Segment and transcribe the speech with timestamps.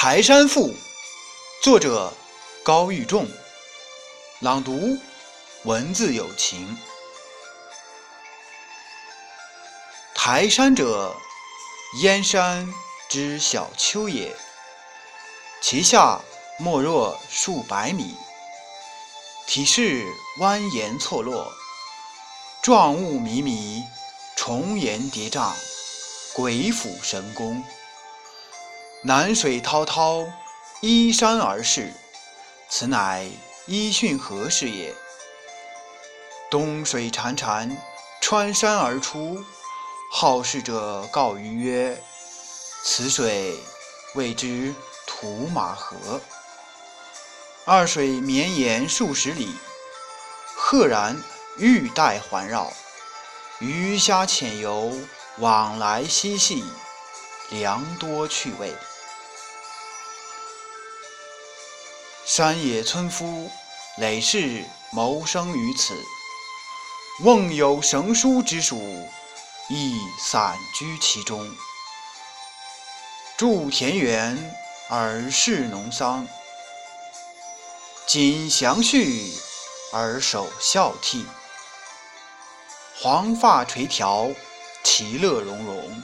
[0.00, 0.68] 台山赋》，
[1.60, 2.12] 作者
[2.62, 3.26] 高玉仲，
[4.38, 4.96] 朗读
[5.64, 6.78] 文字有情。
[10.14, 11.12] 台山者，
[12.00, 12.72] 燕山
[13.08, 14.36] 之小丘也，
[15.60, 16.20] 其下
[16.60, 18.14] 莫若数百米，
[19.48, 20.06] 体势
[20.38, 21.52] 蜿蜒错落，
[22.62, 23.82] 状物靡靡，
[24.36, 25.50] 重岩叠嶂，
[26.34, 27.60] 鬼斧神工。
[29.02, 30.26] 南水滔滔，
[30.80, 31.94] 依山而势，
[32.68, 33.30] 此乃
[33.66, 34.92] 依训河是也。
[36.50, 37.76] 东水潺潺，
[38.20, 39.44] 穿山而出，
[40.10, 42.02] 好事者告余曰
[42.82, 43.56] ：“此水
[44.16, 44.74] 谓之
[45.06, 46.20] 土马河。”
[47.64, 49.54] 二水绵延数十里，
[50.56, 51.22] 赫然
[51.56, 52.72] 玉带环绕，
[53.60, 54.92] 鱼虾潜游，
[55.38, 56.64] 往来嬉戏。
[57.50, 58.76] 良多趣味。
[62.28, 63.50] 山野村夫
[63.96, 65.94] 累世谋生于此，
[67.24, 68.78] 瓮有绳书之属，
[69.70, 71.50] 亦散居其中。
[73.38, 74.54] 筑田园
[74.90, 76.28] 而事农桑，
[78.06, 79.32] 谨详序
[79.94, 81.24] 而守孝悌。
[83.00, 84.36] 黄发垂髫，
[84.84, 86.02] 其乐融融。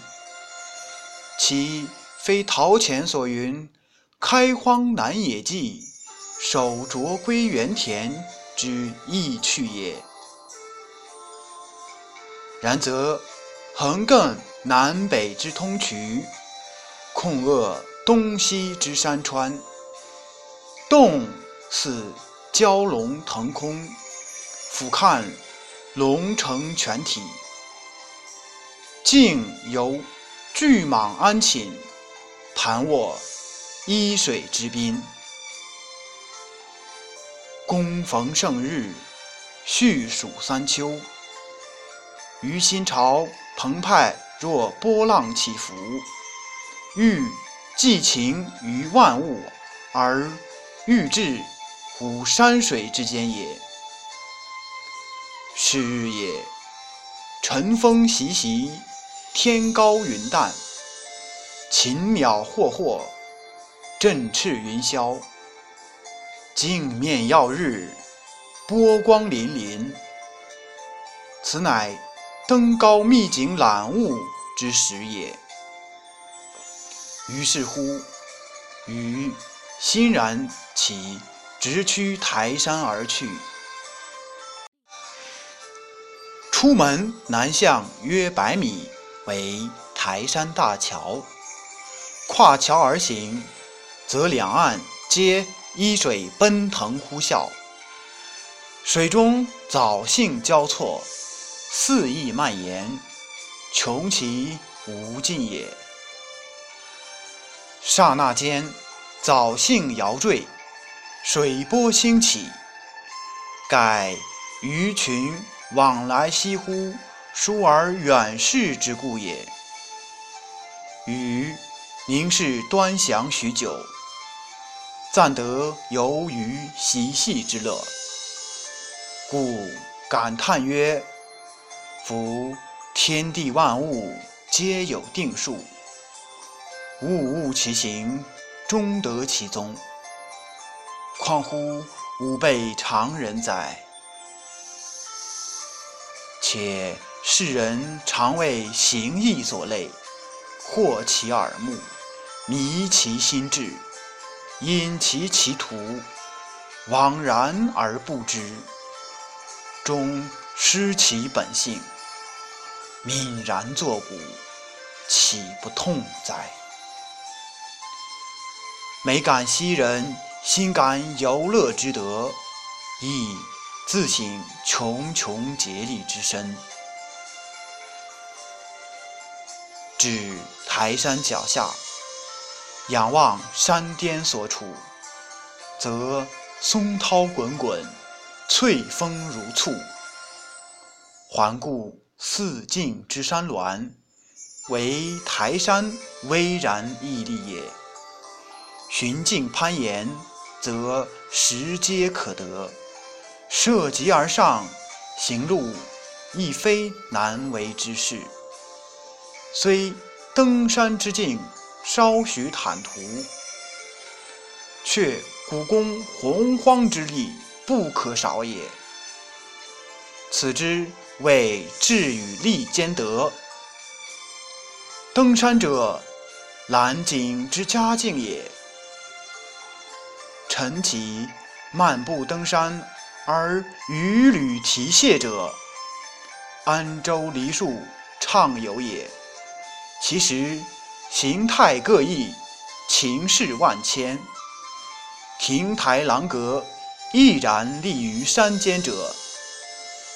[1.39, 1.87] 其
[2.19, 3.71] 非陶潜所云
[4.19, 5.93] “开荒南野际，
[6.47, 8.13] 守拙归园田”
[8.55, 9.97] 之意趣也。
[12.61, 13.19] 然则
[13.75, 16.23] 横亘南北之通衢，
[17.15, 19.59] 控扼东西之山川，
[20.91, 21.27] 动
[21.71, 22.13] 似
[22.53, 23.89] 蛟龙腾空，
[24.71, 25.25] 俯瞰
[25.95, 27.23] 龙城全体，
[29.03, 29.99] 静犹。
[30.53, 31.73] 巨蟒安寝，
[32.55, 33.19] 盘卧
[33.87, 35.03] 依水之滨。
[37.75, 38.95] 恭逢盛日，
[39.65, 40.97] 序属三秋。
[42.41, 43.27] 于心潮
[43.57, 45.75] 澎湃若波浪起伏，
[46.95, 47.21] 欲
[47.77, 49.43] 寄情于万物，
[49.91, 50.31] 而
[50.87, 51.41] 欲至
[51.99, 53.45] 乎山水之间也。
[55.57, 56.45] 是日也，
[57.43, 58.71] 晨风习习。
[59.33, 60.55] 天高云淡，
[61.73, 63.05] 禽鸟霍霍，
[63.99, 65.21] 振翅云霄。
[66.55, 67.89] 镜面耀日，
[68.69, 69.93] 波光粼粼。
[71.43, 71.99] 此乃
[72.47, 74.17] 登高觅景览物
[74.57, 75.37] 之时也。
[77.29, 77.81] 于是乎，
[78.87, 79.33] 余
[79.81, 81.21] 欣然起，
[81.59, 83.29] 直趋台山而去。
[86.53, 88.89] 出门南向约百米。
[89.27, 91.25] 为台山大桥，
[92.29, 93.43] 跨桥而行，
[94.07, 94.79] 则两岸
[95.09, 97.49] 皆依水奔腾呼啸，
[98.85, 102.99] 水中藻荇交错，肆意蔓延，
[103.73, 105.67] 穷其无尽也。
[107.83, 108.73] 刹那间，
[109.23, 110.47] 藻荇摇坠，
[111.25, 112.49] 水波兴起，
[113.69, 114.15] 盖
[114.63, 115.35] 鱼群
[115.75, 116.95] 往来翕呼。
[117.37, 119.45] 疏而远视之故也。
[121.05, 121.53] 余
[122.07, 123.77] 凝视端详许久，
[125.15, 127.81] 暂得游鱼嬉戏之乐，
[129.31, 129.57] 故
[130.11, 131.01] 感叹曰
[132.05, 132.53] ：“夫
[132.97, 134.13] 天地万物
[134.51, 135.57] 皆有定数，
[137.01, 138.25] 物物其行，
[138.67, 139.73] 终得其宗。
[141.21, 141.57] 况乎
[142.21, 143.85] 吾辈常人哉？”
[146.43, 146.97] 且。
[147.27, 149.89] 世人常为形意所累，
[150.69, 151.75] 惑其耳目，
[152.47, 153.73] 迷其心智，
[154.65, 156.01] 因其其途，
[156.87, 158.51] 枉然而不知，
[159.85, 160.27] 终
[160.57, 161.79] 失其本性，
[163.05, 164.19] 泯然作古，
[165.07, 166.51] 岂不痛哉？
[169.05, 172.33] 每感昔人，心感游乐之德，
[173.03, 173.37] 亦
[173.87, 176.57] 自省穷穷竭力之身。
[179.99, 180.33] 至
[180.67, 181.69] 台山脚下，
[182.89, 184.67] 仰望山巅所处，
[185.81, 186.27] 则
[186.61, 187.83] 松涛滚滚，
[188.49, 189.73] 翠峰如簇。
[191.31, 193.91] 环顾四境之山峦，
[194.69, 195.91] 唯台山
[196.25, 197.63] 巍然屹立也。
[198.91, 200.07] 寻径攀岩，
[200.61, 202.71] 则石阶可得，
[203.49, 204.67] 涉级而上，
[205.19, 205.73] 行路
[206.35, 208.21] 亦非难为之事。
[209.55, 209.93] 虽
[210.35, 211.41] 登山之境
[211.85, 213.01] 稍许坦途，
[214.85, 215.21] 却
[215.51, 217.31] 古宫洪荒之力
[217.67, 218.57] 不可少也。
[220.31, 220.91] 此之
[221.21, 223.31] 谓智与力兼得。
[225.13, 226.03] 登山者，
[226.69, 228.51] 揽景之佳境也。
[230.49, 231.29] 晨起
[231.71, 232.83] 漫步登山
[233.27, 235.55] 而屡屡提携者，
[236.65, 237.81] 安州梨树
[238.21, 239.09] 畅游也。
[240.03, 240.61] 其实
[241.11, 242.35] 形态各异，
[242.89, 244.19] 情势万千。
[245.39, 246.65] 亭台廊阁，
[247.13, 249.15] 毅然立于山间者，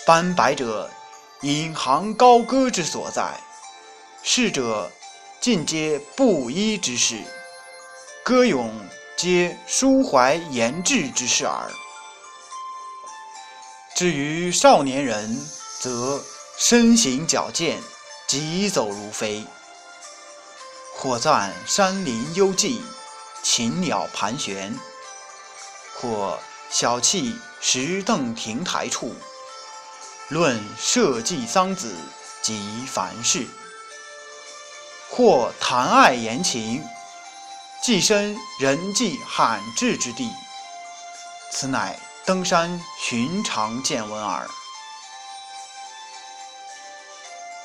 [0.06, 0.90] 斑白者，
[1.42, 3.40] 引吭高歌之所在。
[4.22, 4.90] 逝者，
[5.40, 7.16] 尽皆布衣之事；
[8.24, 8.74] 歌咏，
[9.16, 11.70] 皆抒怀言志之事耳。
[13.94, 15.38] 至于少年人，
[15.80, 16.22] 则
[16.56, 17.80] 身形矫健，
[18.26, 19.44] 疾走如飞，
[21.00, 22.80] 或赞山林幽寂，
[23.40, 24.76] 禽鸟盘旋。
[25.94, 26.36] 或
[26.70, 29.14] 小憩石凳亭台处，
[30.28, 31.92] 论社稷桑梓
[32.42, 33.46] 及凡事；
[35.08, 36.84] 或谈爱言情，
[37.80, 40.28] 寄身人迹罕至之地。
[41.52, 44.48] 此乃登山寻常见闻耳。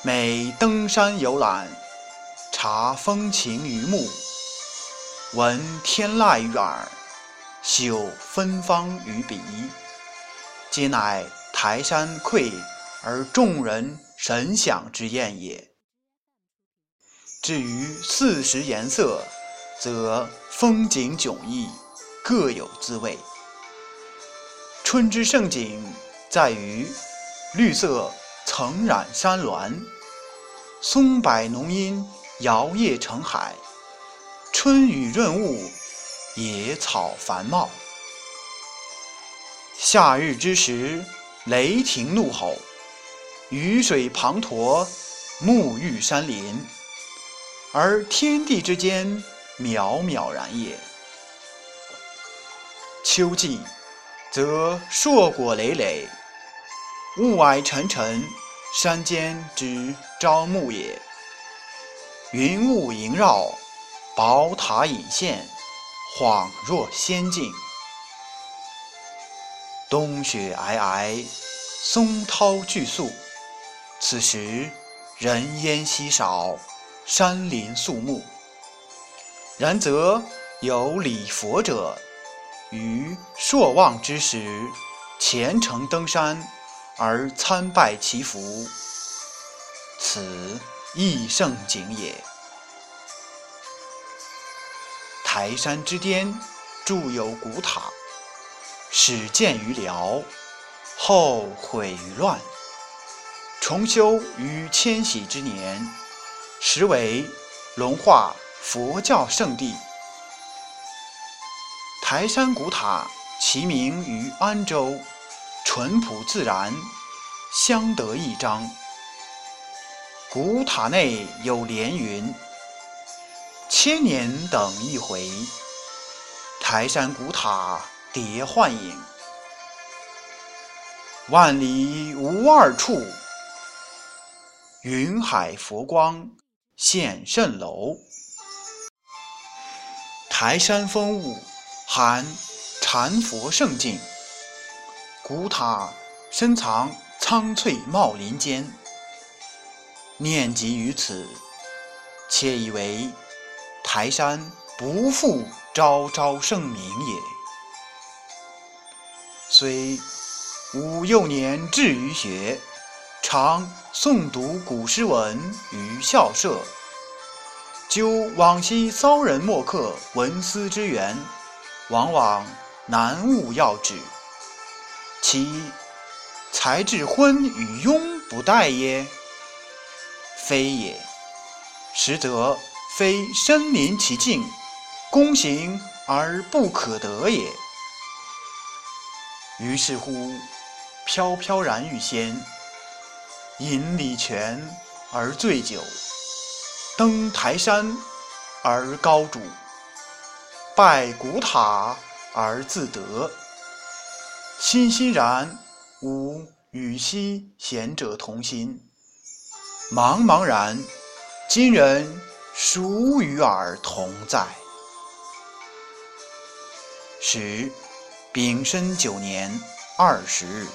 [0.02, 1.68] 每登山游览，
[2.56, 4.08] 察风情于目，
[5.32, 6.88] 闻天籁于耳。
[7.64, 9.40] 嗅芬芳于鼻，
[10.70, 12.52] 皆乃台山愧
[13.02, 15.72] 而众人神享之宴也。
[17.42, 19.20] 至于四时颜色，
[19.80, 21.68] 则风景迥异，
[22.22, 23.18] 各有滋味。
[24.84, 25.84] 春之盛景，
[26.30, 26.88] 在于
[27.54, 28.12] 绿色
[28.46, 29.84] 层染山峦，
[30.80, 32.06] 松柏浓荫
[32.40, 33.54] 摇曳成海，
[34.52, 35.70] 春雨润物。
[36.36, 37.70] 野草繁茂，
[39.78, 41.04] 夏日之时，
[41.44, 42.56] 雷霆怒吼，
[43.50, 44.84] 雨水滂沱，
[45.40, 46.66] 沐浴山林，
[47.72, 49.06] 而天地之间，
[49.60, 50.76] 渺渺然也。
[53.04, 53.60] 秋季，
[54.32, 56.08] 则硕果累累，
[57.18, 58.24] 雾霭沉沉，
[58.74, 61.00] 山间之朝暮也。
[62.34, 63.46] 云雾萦绕，
[64.16, 65.48] 宝塔隐现。
[66.18, 67.52] 恍若仙境，
[69.88, 71.24] 冬雪皑皑，
[71.80, 73.08] 松涛巨肃。
[74.00, 74.68] 此时
[75.16, 76.56] 人烟稀少，
[77.06, 78.20] 山林肃穆。
[79.56, 80.20] 然则
[80.60, 81.96] 有礼佛者，
[82.70, 84.44] 于朔望之时，
[85.20, 86.44] 虔诚登山
[86.96, 88.66] 而参拜祈福，
[90.00, 90.60] 此
[90.94, 92.22] 亦胜景也。
[95.24, 96.32] 台山之巅，
[96.84, 97.82] 筑有古塔，
[98.92, 100.22] 始建于辽，
[100.96, 102.40] 后毁于乱，
[103.60, 105.84] 重修于千禧之年，
[106.60, 107.28] 实为
[107.74, 108.32] 龙化
[108.62, 109.74] 佛教圣地。
[112.02, 113.04] 台山古塔
[113.40, 114.96] 其名于安州，
[115.64, 116.72] 淳朴自然，
[117.52, 118.70] 相得益彰。
[120.34, 122.34] 古塔内有连云。
[123.68, 125.30] 千年等一回，
[126.60, 127.80] 台山古塔
[128.12, 129.00] 叠幻影，
[131.28, 133.00] 万里无二处，
[134.82, 136.28] 云海佛光
[136.76, 137.96] 现蜃楼。
[140.28, 141.38] 台山风物
[141.86, 142.26] 含
[142.80, 144.00] 禅佛圣境，
[145.22, 145.92] 古塔
[146.32, 148.68] 深藏苍翠茂林间，
[150.18, 151.26] 念及于此，
[152.28, 153.10] 窃以为。
[153.86, 155.44] 台山不负
[155.74, 157.14] 昭昭盛名也。
[159.48, 160.00] 虽
[160.72, 162.58] 吾幼年志于学，
[163.22, 165.38] 常诵读古诗文
[165.70, 166.58] 于校舍，
[167.88, 171.16] 究往昔骚人墨客文思之源，
[171.90, 172.44] 往往
[172.86, 173.94] 难悟要旨。
[175.22, 175.62] 其
[176.50, 179.06] 才智昏与庸不殆耶？
[180.36, 181.00] 非也，
[181.94, 182.58] 实则。
[182.96, 184.48] 非身临其境，
[185.10, 187.52] 躬行而不可得也。
[189.58, 190.32] 于是乎，
[191.04, 192.40] 飘飘然欲仙，
[193.58, 194.64] 饮礼泉
[195.10, 195.80] 而醉酒，
[196.96, 197.96] 登台山
[198.62, 199.40] 而高主，
[200.76, 201.96] 拜古塔
[202.32, 203.28] 而自得。
[204.60, 205.58] 欣欣然，
[206.02, 208.78] 吾与昔贤者同心；
[209.92, 210.78] 茫茫然，
[211.48, 212.20] 今人。
[212.56, 214.46] 孰与尔同在？
[217.20, 217.68] 时，
[218.32, 219.50] 丙申九年
[219.98, 220.68] 二十日。